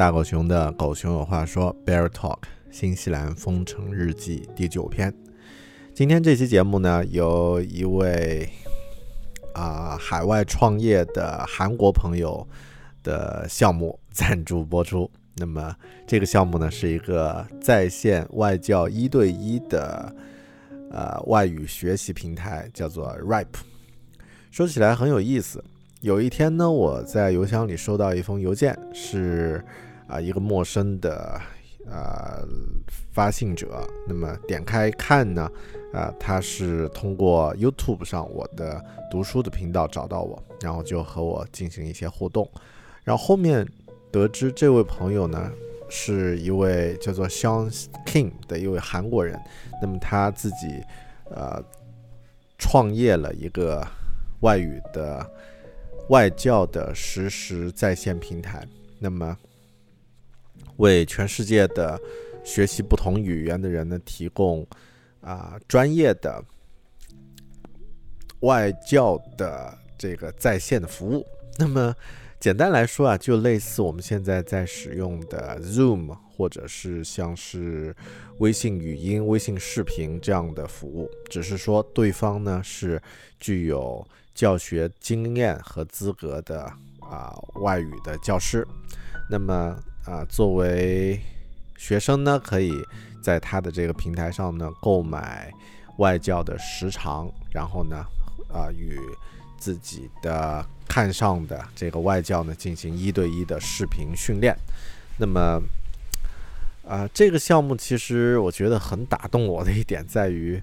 [0.00, 2.38] 大狗熊的狗熊有话说 Bear Talk
[2.70, 5.14] 新西兰封城日记第九篇。
[5.92, 8.48] 今天这期节目呢，由一位
[9.52, 12.48] 啊海外创业的韩国朋友
[13.02, 15.10] 的项目赞助播出。
[15.36, 20.10] 那么这个项目呢，是一个在线外教一对一的
[20.90, 23.48] 呃外语学习平台，叫做 Rap。
[24.50, 25.62] 说起来很有意思。
[26.00, 29.62] 有一天呢，我在邮箱里收到一封邮件，是
[30.10, 31.40] 啊一个陌生的
[31.88, 32.42] 啊
[33.12, 33.88] 发信者。
[34.08, 35.50] 那么点开看呢，
[35.92, 42.50] 啊他是通过 YouTube 上我的读书的频道找到我，然后就和我进行一些互动。
[43.04, 43.66] 然后后面
[44.10, 45.50] 得知这位朋友呢
[45.88, 47.72] 是一位叫做 Sean
[48.04, 49.40] King 的一位韩国人，
[49.80, 50.82] 那么他自己
[51.30, 51.62] 呃
[52.58, 53.86] 创业了一个
[54.40, 55.24] 外语的。
[56.08, 58.66] 外教的实时在线平台，
[58.98, 59.36] 那么
[60.80, 61.96] 为全世界的
[62.42, 64.66] 学习不同语言的人呢提供
[65.20, 66.42] 啊专业的
[68.40, 71.24] 外教的这个在线的服务。
[71.56, 71.94] 那么
[72.40, 77.94] 简单来说啊，就类似我们现在在使用的 Zoom，或者是像是
[78.38, 83.00] 微信语音、微信视频这样的服务，只是说对方呢是
[83.38, 84.04] 具有。
[84.32, 86.62] 教学经验和资格的
[87.00, 88.66] 啊外语的教师，
[89.28, 91.20] 那么啊作为
[91.76, 92.72] 学生呢，可以
[93.22, 95.52] 在他的这个平台上呢购买
[95.98, 98.04] 外教的时长，然后呢
[98.52, 98.98] 啊与
[99.58, 104.56] 自己的看上的这个外教呢进行一对一的视频训练。
[105.18, 105.60] 那么
[106.86, 110.60] 啊这个项目其实我觉得很打动我的一点在于。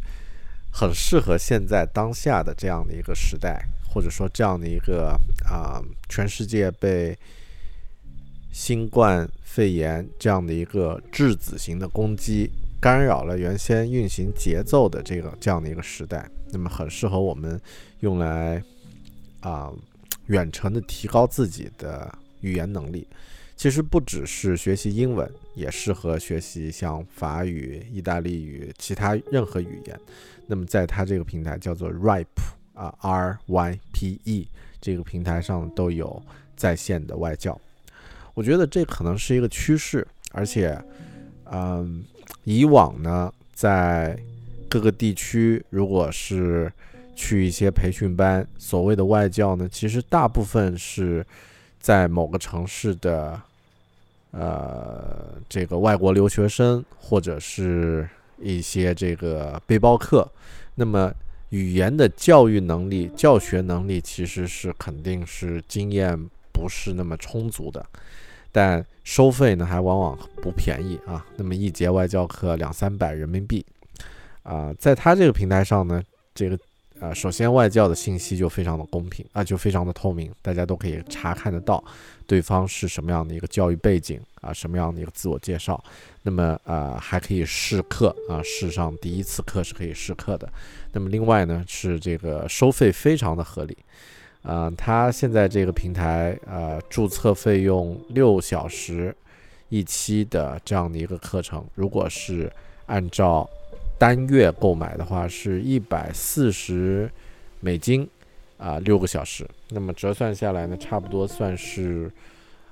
[0.70, 7.18] 很适合现在当下的这样的一个时代，或者说这样的一个啊，全世界被
[8.58, 12.50] 新冠肺炎这样的一个质子型的攻击
[12.82, 17.62] 干扰了原先运行节奏的这个这样的一个时代，那么很适合我们
[18.00, 18.62] 用来
[19.42, 19.72] 啊
[20.26, 23.08] 远程的提高自己的语言能力。
[23.56, 30.00] 其实不只是学习英文，也适合学习像法语、意大利语、其他任何语言。
[30.48, 32.26] 那么，在它这个平台叫做 Ripe
[32.74, 34.48] 啊，R Y P E
[34.82, 36.20] 这个平台上都有
[36.56, 37.60] 在线的外教。
[38.38, 40.80] 我觉得这可能是一个趋势，而且，
[41.52, 42.06] 嗯，
[42.44, 44.16] 以往呢，在
[44.70, 46.72] 各个地区，如果是
[47.16, 51.26] 去一些培训班，所谓的外教呢，其实大部分是
[51.80, 53.42] 在某个城市的，
[54.30, 58.08] 呃，这个外国留学生，或者是。
[58.40, 60.32] 一些这个背包客，
[60.76, 61.12] 那么
[61.50, 66.16] 语言的教育能力、教学能力其实是肯定是经验
[66.54, 67.84] 不是那么充足的，
[68.58, 71.24] 但收费呢还往往不便宜啊。
[71.36, 73.64] 那么一节外教课两三百人民币
[74.42, 76.02] 啊，在他这个平台上呢，
[76.34, 76.58] 这个。
[77.00, 81.84] 啊，首先外教的信息就非常的公平啊，就非常的透明，大家都可以查看得到
[82.26, 85.80] 对方是什么样的一个教育背景啊，什么样的一个自我介绍。
[86.24, 90.52] 那么啊，还可以试课啊，试上第一次课是可以试课的。
[90.92, 93.78] 那么另外呢，是这个收费非常的合理
[94.42, 99.16] 啊，他现在这个平台呃，注册费用六小时
[99.70, 102.52] 一期的这样的一个课程，如果是
[102.86, 103.50] 按照。
[104.00, 107.10] 单月购买的话是一百四十
[107.60, 108.08] 美金，
[108.56, 112.12] 啊，六个小时，那么折算下来呢，差不多算是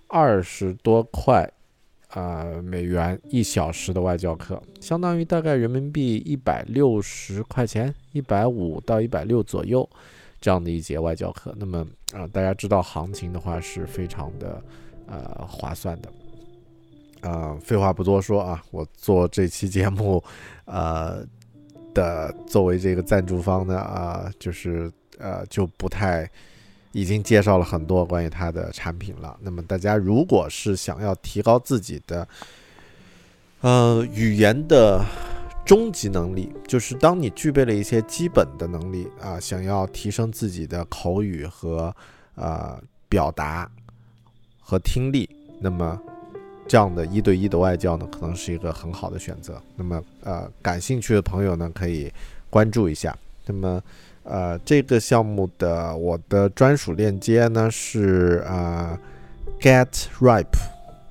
[0.06, 1.52] 二十多块
[2.10, 9.90] 啊美元一小时的外教课，相当于大概人民币一百六十块钱，一百五到一百六左右
[10.40, 11.54] 这样的一节外教课。
[11.58, 14.62] 那么啊，大家知道行情的话是非常的
[15.08, 16.10] 呃划算的。
[17.22, 20.24] 啊，废话不多说啊，我做这期节目，
[20.66, 21.26] 呃
[21.94, 26.30] 的作为这个赞助方呢，啊，就是呃就不太
[26.92, 29.36] 已经介绍了很多关于它的产品了。
[29.42, 32.28] 那么大家如果是想要提高自己的
[33.62, 35.04] 呃语言的
[35.66, 41.94] 终极能力，就是当你具备了一些基本的能力啊，想要提升自己的口语和
[42.36, 42.80] 呃
[43.10, 43.70] 表达
[44.62, 45.30] 和听力，
[45.60, 46.00] 那么。
[46.68, 49.62] 这样的一对一的外教呢，可能是一个很好的选择。
[49.76, 52.12] 那么，呃，感兴趣的朋友呢，可以
[52.50, 53.16] 关注一下。
[53.46, 53.80] 那么，
[54.24, 59.00] 呃，这个项目的我的专属链接呢是啊
[59.62, 60.58] ，getripe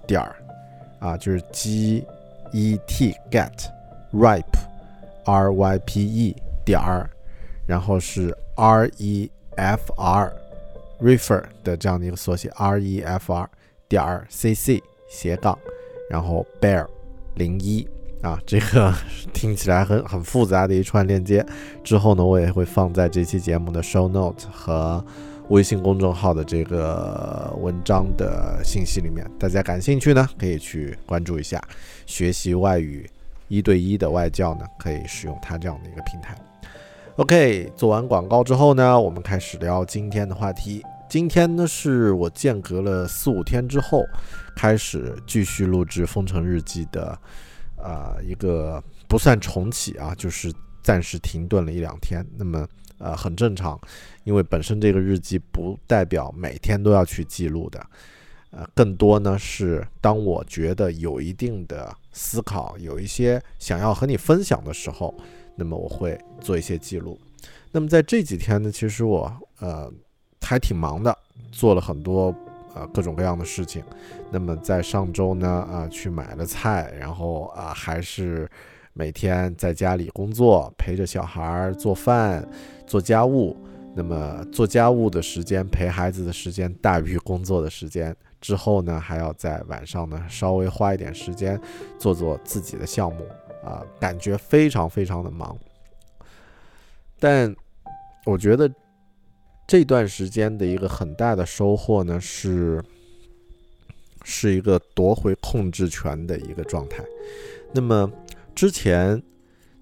[0.08, 0.34] 点儿
[0.98, 2.04] 啊，就是 g
[2.50, 3.52] e t get
[4.14, 4.58] ripe
[5.24, 7.08] r y p e 点儿，
[7.66, 10.32] 然后是 r e f r
[11.00, 13.50] refer 的这样的一个缩写 r e f r
[13.88, 15.58] 点儿 c c 斜杠，
[16.08, 16.86] 然后 bear
[17.34, 17.86] 零一。
[18.22, 18.90] 啊，这个
[19.34, 21.44] 听起来很很复杂的一串链接，
[21.82, 25.04] 之后呢，我也会放在这期节目的 show note 和
[25.50, 29.30] 微信公众号的这个文章的信息里面。
[29.38, 31.62] 大家感兴趣呢，可以去关注一下。
[32.06, 33.06] 学习外语
[33.48, 36.36] 一对一的外教呢，可以使用它这样的一个平台。
[37.16, 40.84] OK，做完广告之后呢，我们开始聊今天的话题。
[41.08, 44.04] 今天呢，是我间隔了四五天之后，
[44.56, 47.18] 开始继续录制《封城日记》的。
[47.76, 50.50] 啊，一个不算重启啊，就是
[50.82, 52.26] 暂时停顿了一两天。
[52.38, 52.66] 那么，
[52.96, 53.78] 呃，很正常，
[54.22, 57.78] 因为本身这个日记不代表每天都要去记录的，
[58.56, 65.14] 呃，更多呢是当我觉得有一定的思考，有一些想要和你分享的时候，
[65.56, 67.18] 那么我会做一些记录。
[67.72, 69.92] 那么在这几天呢，其实我呃
[70.40, 71.16] 还挺忙的，
[71.50, 72.34] 做了很多。
[72.74, 73.84] 啊，各种各样的事情。
[74.32, 78.50] 那么在上周呢，啊，去买了菜，然后啊，还是
[78.94, 82.44] 每天在家里工作，陪着小孩做饭、
[82.84, 83.56] 做家务。
[83.94, 88.12] 那么做家务的时间，陪孩子的时间大于工作的时间。
[88.44, 91.58] 之后呢，还要在晚上呢稍微花一点时间
[91.98, 93.26] 做做自己的项目。
[93.64, 95.56] 啊，感觉非常非常的忙。
[97.18, 97.56] 但
[98.26, 98.70] 我觉得。
[99.66, 102.84] 这段时间的一个很大的收获呢，是
[104.22, 107.02] 是一个夺回控制权的一个状态。
[107.72, 108.12] 那么
[108.54, 109.22] 之前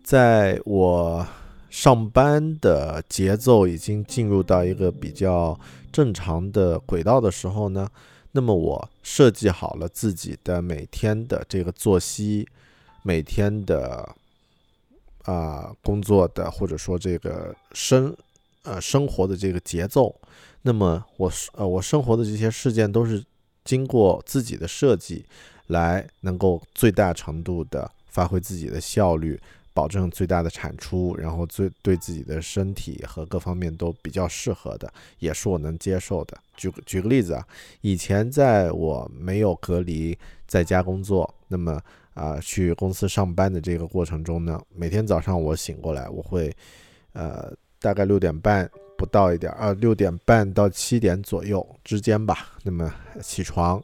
[0.04, 1.26] 在我
[1.68, 5.58] 上班的节奏已经进入到一个比较
[5.90, 7.88] 正常的轨道的时候呢，
[8.32, 12.48] 那么我设计好了自己的每天的这个作息，
[13.02, 14.14] 每天的
[15.22, 18.14] 啊工作的或者说这个生。
[18.64, 20.14] 呃，生活的这个节奏，
[20.62, 23.20] 那么我呃，我生活的这些事件都是
[23.64, 25.26] 经过自己的设计，
[25.66, 29.36] 来能够最大程度的发挥自己的效率，
[29.74, 36.36] 保证最大的产出，然后最对自己的身体和各方面都比较适合的，也是我能接受的。
[36.56, 37.46] 举举个例子啊，
[37.80, 41.80] 以前在我没有隔离，在家工作，那么
[42.14, 46.54] 啊去公司上班的这个过程中呢，每天早上我醒过来，我会
[47.12, 47.52] 呃。
[47.82, 52.52] 大概六点半不到一点啊，六点半到七点左右之间吧。
[52.62, 53.82] 那么起床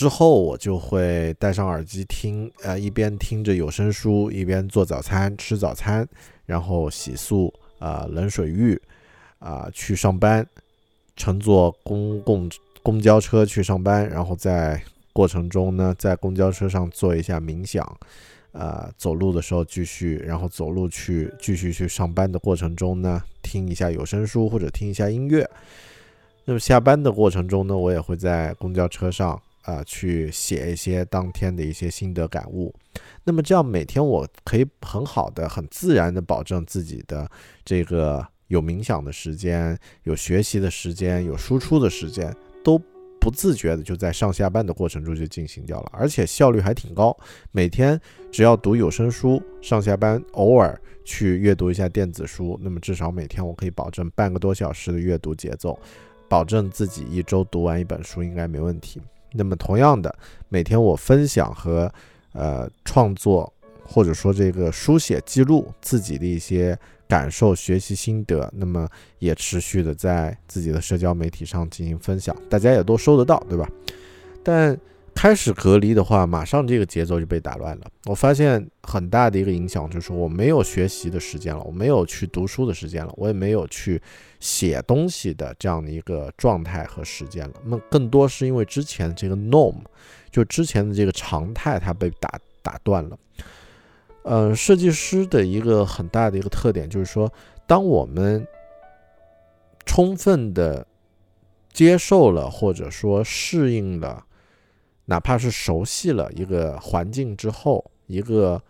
[0.00, 6.08] 之后，我就会戴上耳机听，呃，一边听着有声书，一边做早餐、吃早餐，
[6.46, 8.80] 然后洗漱，啊，冷水浴，
[9.40, 10.46] 啊，去上班，
[11.16, 12.50] 乘坐公共
[12.82, 14.82] 公交车去上班，然后在
[15.12, 17.86] 过程中呢，在公交车上做一下冥想。
[18.52, 25.46] 呃，走路的时候继续，然后走路去继续去上班的过程中呢，听一下有声书或者听一下音乐。
[26.46, 32.74] 那么下班的过程中呢，我也会在公交车上啊去写一些当天的一些心得感悟。
[33.24, 37.30] 那么这样每天我可以很好的、很自然的保证自己的
[37.64, 42.34] 这个有冥想的时间、有学习的时间、有输出的时间
[42.64, 42.80] 都。
[43.22, 47.14] 不自觉的就在上下班的过程中就进行掉了，而且效率还挺高。
[47.52, 48.00] 每天
[48.32, 55.78] 只要读有声书，上下班偶尔去阅读一下电子书，那么至少每天我可以保证半个多小时的阅读节奏，
[56.30, 59.02] 保证自己一周读完一本书应该没问题。
[59.32, 60.14] 那么同样的，
[60.48, 61.92] 每天我分享和
[62.32, 63.52] 呃创作
[63.84, 66.78] 或者说这个书写记录自己的一些。
[67.10, 73.68] 感受、学习心得，那么也持续的在自己的社交媒体上进行分享，大家也都收得到，对吧？
[74.44, 74.78] 但
[75.20, 77.86] 开始隔离的话，马上这个节奏就被打乱了。
[78.06, 84.00] 我发现很大的一个影响就是我没有学习的时间了，我没有去读书的时间了，我也没有去
[84.38, 87.52] 写东西的这样的一个状态和时间了。
[87.66, 89.74] 那更多是因为之前这个 norm，
[90.30, 93.18] 就之前的这个常态，它被打打断了。
[94.22, 97.30] 嗯，设计师的一个很大的一个特点就是说，
[97.66, 98.46] 当我们
[99.84, 100.86] 充分的
[101.74, 104.24] 接受了或者说适应了，
[105.10, 108.62] 哪怕是熟悉了一个环境之后，一个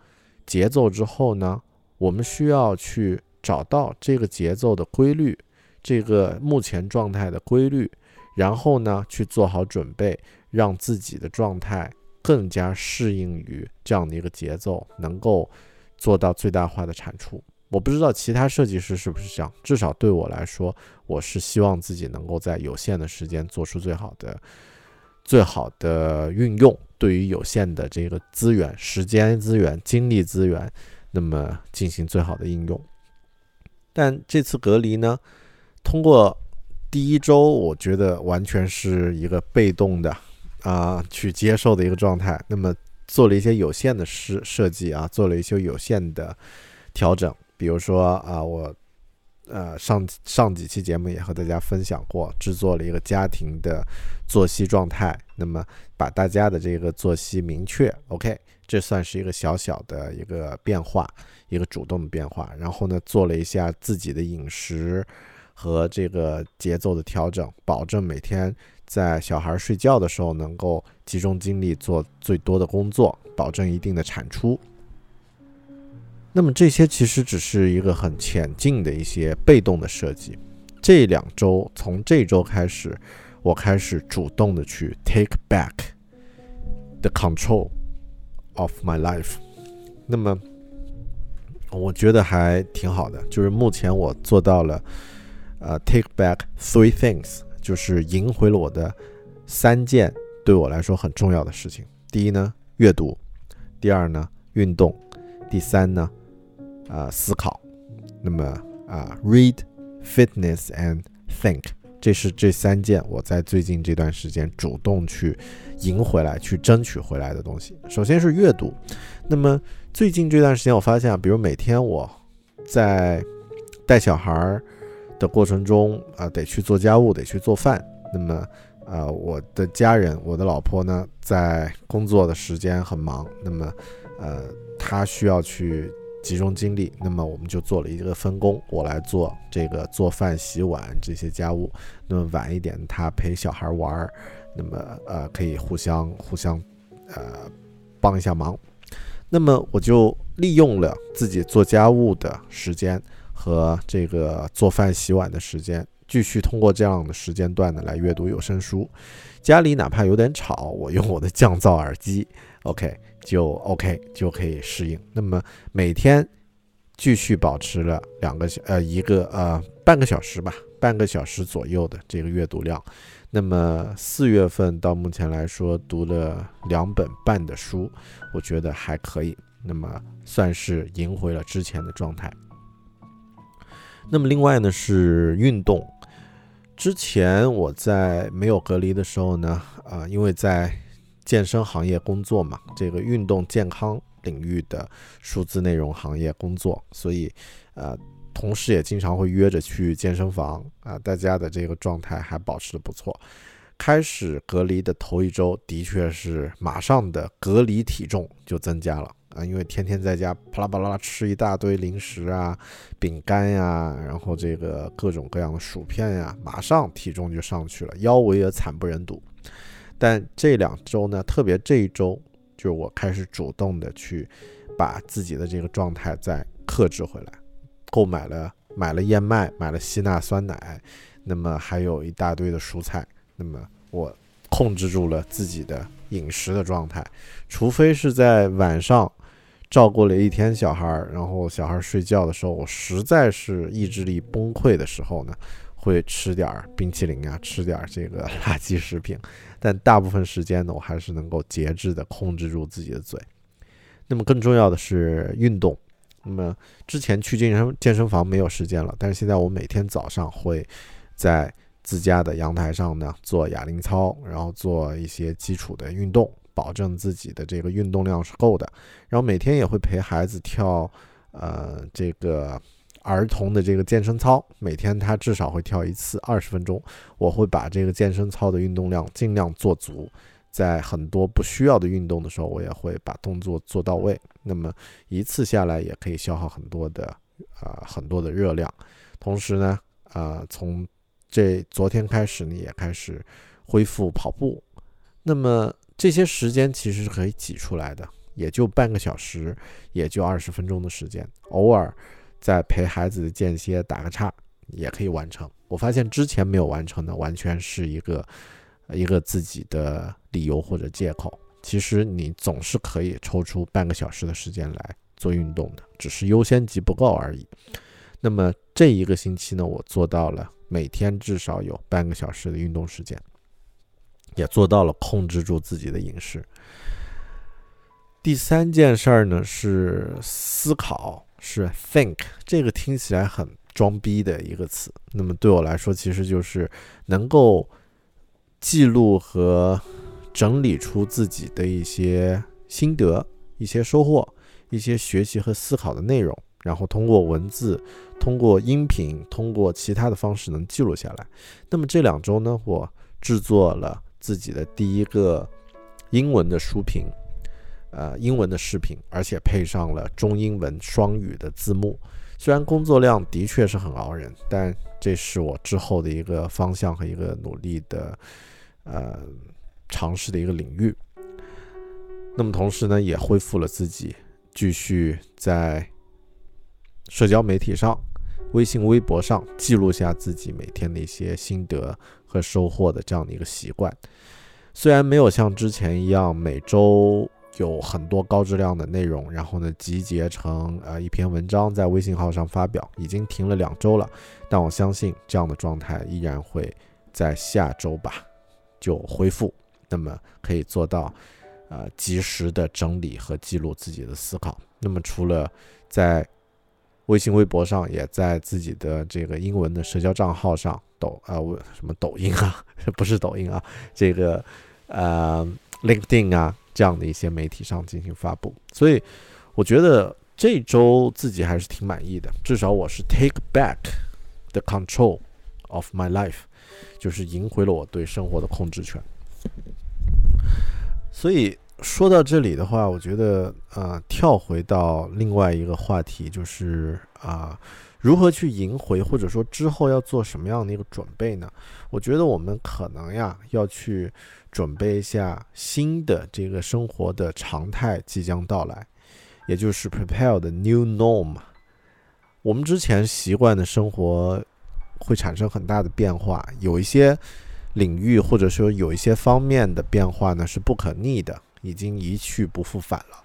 [0.47, 1.61] 节奏之后呢，
[1.99, 5.37] 我们需要去找到这个节奏的规律，
[5.83, 7.89] 这个目前状态的规律，
[8.35, 10.19] 然后呢去做好准备，
[10.49, 11.87] 让自己的状态
[12.23, 15.47] 更加适应于这样的一个节奏，能够
[15.95, 17.39] 做到最大化的产出。
[17.69, 24.35] 我不知道其他设计师是不是这样，至少对我来说，我是希望自己能够在有限的时间做出最好的、
[25.23, 26.77] 最好的运用。
[26.97, 30.71] 对于有限的这个资源、时间资源、精力资源，
[31.09, 32.79] 那么进行最好的应用。
[33.91, 35.17] 但这次隔离呢，
[35.83, 36.37] 通过
[36.91, 40.15] 第一周，我觉得完全是一个被动的
[40.61, 42.39] 啊去接受的一个状态。
[42.47, 42.71] 那么
[43.07, 46.37] 做了一些有限的设设计啊，做了一些有限的
[46.93, 47.33] 调整。
[47.57, 48.71] 比如说啊，我
[49.51, 53.85] 呃上上几期节目也和大家分享过，制作了一个家庭的
[54.27, 55.63] 作息状态，那么
[55.97, 61.07] 把大家的这个作息明确，OK，这算是一个小小的一个变化，
[61.49, 62.51] 一个主动的变化。
[62.57, 65.05] 然后呢，做了一下自己的饮食
[65.53, 68.55] 和这个节奏的调整，保证每天
[68.85, 74.59] 在小孩睡觉的时候能够集中精力做最多的工作，保证一定的产出。
[76.33, 80.37] 那么这些其实只是一个很浅近的一些被动的设计。
[80.81, 82.97] 这两周，从这周开始，
[83.41, 85.71] 我开始主动的去 take back
[87.01, 87.69] the control
[88.53, 89.33] of my life。
[90.07, 90.37] 那么
[91.69, 94.81] 我觉得还挺好的，就是目前我做到了，
[95.59, 98.93] 呃，take back three things，就是赢回了我的
[99.45, 100.13] 三件
[100.45, 101.83] 对我来说很重要的事情。
[102.09, 103.17] 第一呢，阅读；
[103.81, 104.91] 第二呢，运动；
[105.49, 106.09] 第三呢。
[106.91, 107.57] 啊，思考，
[108.21, 108.43] 那么
[108.85, 109.55] 啊，read,
[110.03, 111.01] fitness and
[111.41, 111.63] think，
[112.01, 115.37] 这是这三件我在最近这段时间主动去
[115.79, 117.77] 赢回来、去争取回来的东西。
[117.87, 118.73] 首先是阅读，
[119.29, 119.57] 那么
[119.93, 122.09] 最近这段时间我发现啊，比如每天我
[122.65, 123.23] 在
[123.87, 124.61] 带小孩儿
[125.17, 127.81] 的过程中啊，得去做家务，得去做饭。
[128.13, 128.45] 那么
[128.85, 133.73] 呃，我的家人，我的老婆呢，在工作的时间很忙，那么
[134.19, 134.43] 呃，
[134.77, 135.89] 她需要去。
[136.21, 141.71] 集中精力，那么我们就做了一个分工，我来做这个做饭、洗碗这些家务，
[142.07, 144.13] 那么晚一点他陪小孩玩儿，
[144.55, 146.61] 那么呃可以互相互相
[147.07, 147.49] 呃
[147.99, 148.57] 帮一下忙，
[149.29, 153.01] 那么我就利用了自己做家务的时间
[153.33, 158.89] 和这个做饭、洗碗的时间，继续通过这样的时间段呢来阅读有声书，
[159.41, 162.27] 家里哪怕有点吵，我用我的降噪耳机
[162.63, 162.99] ，OK。
[163.23, 164.99] 就 OK 就可以适应。
[165.13, 165.39] 那么
[165.71, 166.27] 每天
[166.97, 172.83] 继续保持了两个小呃一个呃半个小时吧，半个小时左右的这个阅读量。
[173.29, 177.91] 那么四月份到目前来说读了两本半的书，
[178.33, 179.37] 我觉得还可以。
[179.63, 182.33] 那么算是赢回了之前的状态。
[184.11, 185.87] 那么另外呢是运动。
[186.81, 190.75] 之前我在没有隔离的时候呢，啊因为在
[191.23, 197.31] 健身行业工作嘛，这个运动健康领域的数字内容行业工作，所以，
[197.75, 197.95] 呃，
[198.33, 200.97] 同事也经常会约着去健身房啊。
[200.97, 203.15] 大家的这个状态还保持的不错。
[203.77, 212.57] 开始隔离的头一周，的确是马上的隔离体重就增加了啊，因为天天在家啪啦啪啦吃一大堆零食啊、
[212.99, 219.21] 饼干呀，然后这个各种各样的薯片呀，马上体重就上去了，腰围也惨不忍睹。
[219.97, 222.19] 但这两周呢，特别这一周，
[222.57, 224.27] 就是我开始主动的去
[224.77, 227.31] 把自己的这个状态再克制回来，
[227.91, 230.81] 购买了买了燕麦，买了希腊酸奶，
[231.23, 233.59] 那么还有一大堆的蔬菜，那么
[233.91, 234.15] 我
[234.49, 237.05] 控制住了自己的饮食的状态，
[237.47, 239.11] 除非是在晚上
[239.71, 245.33] 照顾了一天小孩，然后小孩睡觉的时候，我实在是意志力崩溃的时候呢。
[245.83, 249.17] 会吃点儿冰淇淋啊，吃点儿这个垃圾食品，
[249.59, 253.19] 但大部分时间呢，我还是能够节制的控制住自己的嘴。
[254.05, 255.75] 那么更重要的是运动。
[256.23, 260.63] 那么之前去健身健身房没有时间了，但是现在我每天早上会
[261.15, 261.51] 在
[261.81, 268.71] 自家的阳台上呢做哑铃操，然后做一些基础的运动，保证自己的这个运动量是够的。
[269.09, 270.89] 然后每天也会陪孩子跳，
[271.31, 272.61] 呃，这个。
[273.03, 276.79] 儿童的这个健身操，每天他至少会跳一次，二十分钟。
[277.17, 280.07] 我会把这个健身操的运动量尽量做足，
[280.51, 284.21] 在很多不需要的运动的时候，我也会把动作做到位。
[284.43, 284.71] 那么
[285.07, 287.05] 一次下来也可以消耗很多的
[287.59, 288.71] 啊很多的热量。
[289.19, 289.79] 同时呢，
[290.09, 290.87] 啊从
[291.27, 293.19] 这昨天开始呢，也开始
[293.65, 294.63] 恢复跑步。
[295.23, 299.55] 那么这些时间其实是可以挤出来的，也就半个小时，
[299.91, 301.93] 也就二十分钟的时间，偶尔。
[302.39, 304.33] 在陪孩子的间歇打个岔
[304.69, 305.47] 也可以完成。
[305.67, 308.27] 我发现之前没有完成的，完全是一个
[308.89, 311.39] 一个自己的理由或者借口。
[311.61, 317.47] 其实你总是可以抽出半个小时的时间来做运动的，只是优先级不够而已。
[318.19, 323.15] 那么这一个星期呢，我做到了每天至少有半个小时的运动时间，
[324.35, 326.43] 也做到了控制住自己的饮食。
[328.23, 334.93] 第三件事儿呢是思考，是 think，这个听起来很装逼的一个词。
[335.11, 336.69] 那么对我来说，其实就是
[337.05, 337.69] 能够
[338.59, 339.81] 记录和。
[340.33, 344.25] 整理出自己的一些心得、一些收获、
[344.69, 346.33] 一些学习和思考的内容，
[346.63, 347.83] 然后通过文字、
[348.17, 351.27] 通过音频、通过其他的方式能记录下来。
[351.69, 355.45] 那么这两周呢，我制作了自己的第一个
[356.11, 357.05] 英文的书评，
[357.91, 361.99] 呃，英文的视频，而且配上了中英文双语的字幕。
[362.37, 368.17] 虽然工作量的确是很熬人，但这是我之后的一个方向和一个努力的，
[368.83, 369.19] 呃。
[369.93, 370.95] 尝试的一个领域，
[372.37, 374.15] 那么同时呢，也恢复了自己
[374.55, 375.85] 继续在
[377.09, 377.99] 社交媒体上、
[378.53, 383.91] 微信、微博上记录下自己每天的一些心得和收获的这样的一个习惯。
[384.73, 394.09] 虽然没有像之前一样每周有很多高质量的内容，然后呢集结成呃一篇文章在微信号上发表，已经停了两周了，
[394.49, 396.73] 但我相信这样的状态依然会
[397.11, 398.25] 在下周吧
[398.79, 399.53] 就恢复。
[399.89, 401.13] 那么可以做到，
[401.67, 404.57] 呃，及时的整理和记录自己的思考。
[404.79, 405.51] 那么除了
[405.89, 406.25] 在
[407.11, 411.35] 微信、微博上，也在自己的这个英文的社交账号上，抖啊，
[411.73, 412.63] 什么抖音啊，
[412.95, 413.61] 不是抖音啊，
[413.93, 414.43] 这个
[414.87, 415.45] 呃
[415.83, 418.55] ，LinkedIn 啊，这样的一些媒体上进行发布。
[418.71, 419.03] 所以
[419.55, 423.75] 我觉得这周自己还是挺满意的，至少我是 take back
[424.53, 425.19] the control
[425.67, 426.43] of my life，
[426.97, 429.03] 就是赢回了我对生活的控制权。
[431.11, 437.59] 所以说到这里的话，我觉得呃，跳回到另外一个话题，就是啊，
[437.99, 441.51] 如何去赢回，或者说之后要做什么样的一个准备呢？
[441.89, 444.11] 我觉得我们可能呀，要去
[444.51, 448.85] 准备一下新的这个生活的常态即将到来，
[449.47, 451.35] 也就是 prepare the new norm。
[452.41, 454.43] 我们之前习惯的生活
[454.99, 457.17] 会产生很大的变化，有一些。
[457.75, 463.17] 领域或者说有一些方面的变化呢是不可逆的，已经一去不复返了。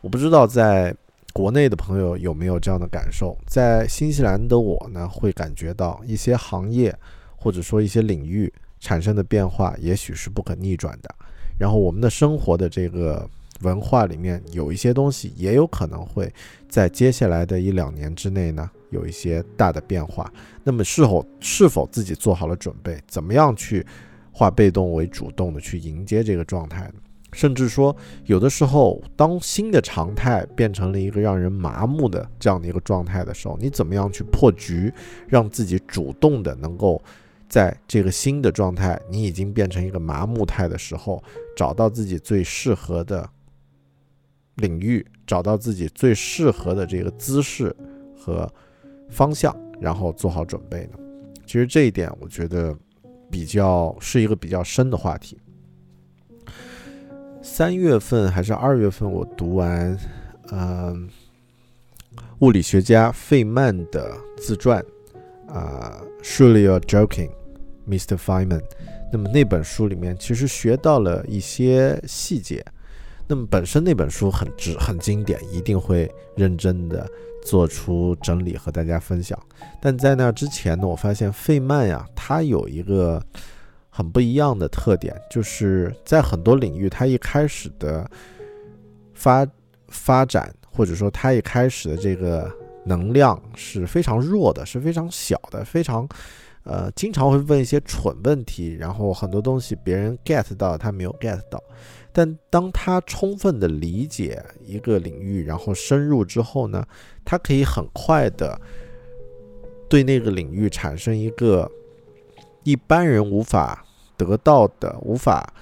[0.00, 0.94] 我不知道在
[1.32, 6.94] 国内的朋友有没有这样的感受，在新西兰的我呢会感觉到一些行业
[7.36, 11.14] 或者说一些领域产生的变化也许是不可逆转的。
[11.58, 13.28] 然后我们的生活的这个
[13.60, 16.32] 文化里面有一些东西也有可能会
[16.68, 18.70] 在接下来的一两年之内呢。
[18.90, 22.96] 有一些大的变化，那么是否是否自己做好了准备？
[23.08, 23.84] 怎么样去
[24.30, 26.94] 化被动为主动的去迎接这个状态呢？
[27.34, 27.94] 甚至说，
[28.24, 34.92] 有的时候，当新的常态变成了一个让人麻木的这样的一个状态的时候，你怎么样去破局，
[35.28, 37.02] 让自己主动的能够
[37.48, 41.22] 在这个新的状态，你已经变成一个麻木态的时候，
[41.56, 43.28] 找到自己最适合的
[44.54, 47.74] 领域，找到自己最适合的这个姿势
[48.16, 48.50] 和。
[49.10, 50.98] 方向，然后做好准备呢？
[51.44, 52.74] 其实这一点我觉得
[53.30, 55.38] 比较是一个比较深的话题。
[57.46, 59.96] 三月份还是二月份，我读完，
[60.50, 61.06] 嗯，
[62.38, 64.82] 物理学家费曼的自传，
[65.46, 67.30] 啊，Surely you're joking,
[67.86, 68.16] Mr.
[68.16, 68.62] Feynman。
[69.12, 72.64] 那么那本书里面其实学到了一些细节。
[73.28, 77.06] 那么本身那本书很值很经典，一定会认真的。
[77.44, 79.38] 做出整理和大家分享，
[79.78, 83.22] 但在那之前呢，我发现费曼呀，他有一个
[83.96, 88.04] 很不一样的特点，就是在很多领域，他一开始的
[89.14, 89.46] 发
[89.86, 92.50] 发展，或者说他一开始的这个
[92.84, 96.08] 能量是非常弱的，是非常小的，非常
[96.64, 101.62] 呃，经常会问一些蠢问题，然后很多东西别人 get 到，他没有 get 到。
[102.12, 106.84] 但当他充分的理解一个领域，然后深入之后呢，
[107.24, 108.60] 他可以很快的
[109.88, 111.70] 对那个领域产生一个
[112.64, 113.84] 一般人无法
[114.16, 115.54] 得到的、无法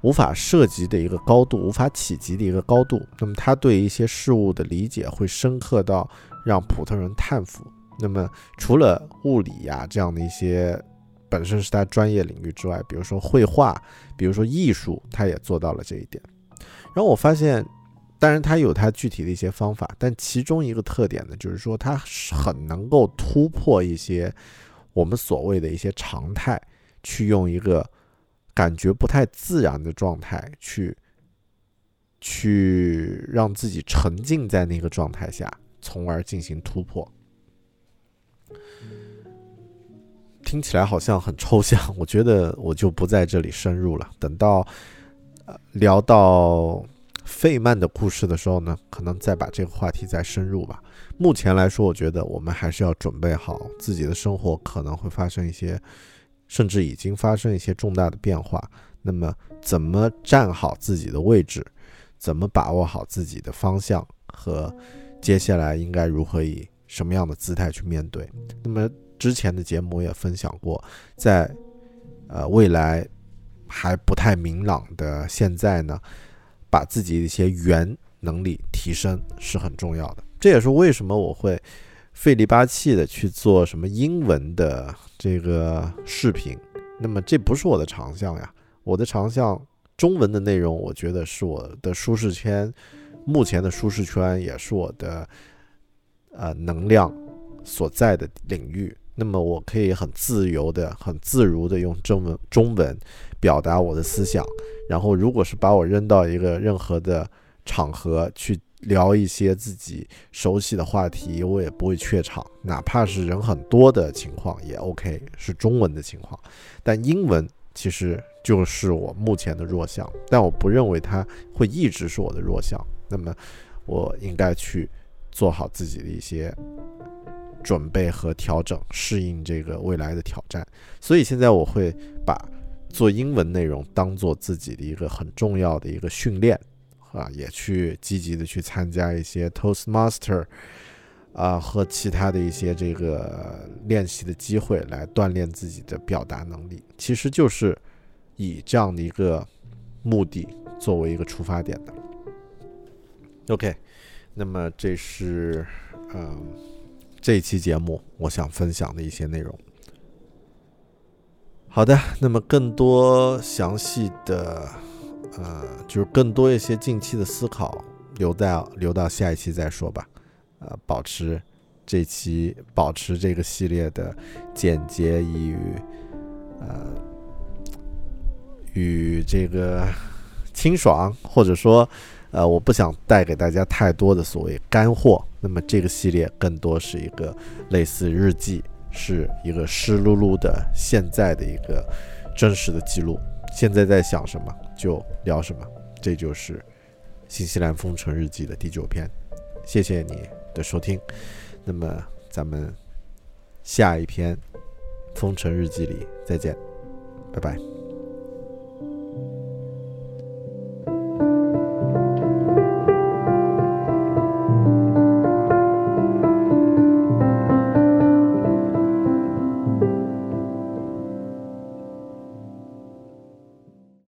[0.00, 3.00] 无法涉及的一个高度、无法企及的一个高度。
[3.20, 6.08] 那么他对一些事物的理解会深刻到
[6.44, 7.66] 让普通人叹服。
[8.00, 10.82] 那么除了物理呀这样的一些。
[11.30, 13.78] 本身是他专业领域之外，比如说绘画，
[14.16, 16.24] 比如说艺术，他也做到了这一点。
[16.94, 17.62] 然后我发现，
[18.18, 21.98] 当然他有他具体的一些方法，但其中一个特点呢，就是说他
[22.32, 24.34] 很能够突破一些
[24.98, 26.60] 我们所谓的一些常态，
[27.04, 27.88] 去用一个
[28.52, 30.96] 感觉不太自然的状态去
[32.20, 35.48] 去让自己沉浸在那个状态下，
[35.80, 37.08] 从而进行突破。
[40.44, 44.10] 听起来好像很抽象，我觉得我就不在这里深入了。
[44.18, 44.66] 等到
[45.46, 46.84] 呃聊到
[47.28, 50.82] 费曼的故事的时候呢，可能再把这个话题再深入吧。
[51.18, 55.80] 目前来说，我觉得我们还是要准备好自己的生活可能会发生一些，
[56.48, 58.58] 甚至已经发生一些重大的变化。
[59.02, 61.64] 那么，怎么站好自己的位置，
[62.16, 64.74] 怎么把握好自己的方向和
[65.20, 68.28] 接下来应该如何以什么样的姿态去面对？
[68.64, 68.88] 那么。
[69.18, 70.80] 之前的节目也分享过，
[71.16, 71.52] 在
[72.28, 73.04] 呃未来
[73.66, 76.00] 还不太明朗的现在呢，
[76.70, 80.24] 把自己的一些原能力提升是很重要的。
[80.40, 81.60] 这也是为什么我会
[82.12, 86.58] 费力巴气的去做什么英文的这个视频。
[87.00, 88.52] 那么这不是我的长项呀，
[88.84, 89.60] 我的长项
[89.96, 92.72] 中文的内容，我觉得是我的舒适圈，
[93.24, 95.28] 目前的舒适圈也是我的
[96.32, 97.12] 呃能量
[97.64, 98.96] 所在的领域。
[99.20, 102.96] 那么我可以很自由的、很自如的用中文中文
[103.40, 104.46] 表达我的思想。
[104.88, 107.28] 然后，如果是把我扔到一个任何的
[107.64, 116.38] 场合去聊一些自己熟悉的话题，我也不会怯场，哪怕是人很多的情况也 OK，是中文的情况。
[116.84, 122.80] 但英文其实就是我目前的弱项，但我不认为它会一直是我的弱项。
[123.08, 123.34] 那么，
[123.84, 124.88] 我应该去
[125.32, 126.54] 做好自己的一些。
[127.62, 130.66] 准备和调整，适应这个未来的挑战。
[131.00, 131.94] 所以现在我会
[132.24, 132.36] 把
[132.88, 136.58] 做英文内容当做自己的一个很重要的一个训练
[137.12, 140.46] 啊，也去积极的去参加一些 Toastmaster
[141.34, 146.82] 啊和其他的一些这个练习的机会，来锻炼自己的表达能力。
[146.96, 147.76] 其实就是
[148.36, 149.46] 以这样的一个
[150.02, 151.92] 目的作为一个出发点的。
[153.48, 153.74] OK，
[154.32, 155.66] 那么这是
[156.14, 156.46] 嗯。
[157.28, 159.54] 这一期节目，我想分享的一些内容。
[161.68, 164.66] 好的，那么更多详细的，
[165.36, 167.84] 呃，就是更多一些近期的思考，
[168.16, 170.08] 留在留到下一期再说吧。
[170.60, 171.38] 呃，保持
[171.84, 174.16] 这期，保持这个系列的
[174.54, 175.54] 简洁与
[176.60, 176.86] 呃
[178.72, 179.86] 与这个
[180.54, 181.86] 清爽，或者说。
[182.30, 187.34] 呃，我不想带给大家太多的所谓干货，那么这个系列更多是一个
[187.70, 191.84] 类似日记，是一个湿漉漉的现在的一个
[192.36, 193.18] 真实的记录。
[193.54, 195.66] 现在在想什么就聊什么，
[196.02, 196.62] 这就是
[197.28, 199.08] 新西兰封城日记的第九篇。
[199.64, 201.00] 谢谢你的收听，
[201.64, 202.72] 那么咱们
[203.62, 204.36] 下一篇
[205.14, 206.56] 封城日记里再见，
[207.32, 207.77] 拜拜。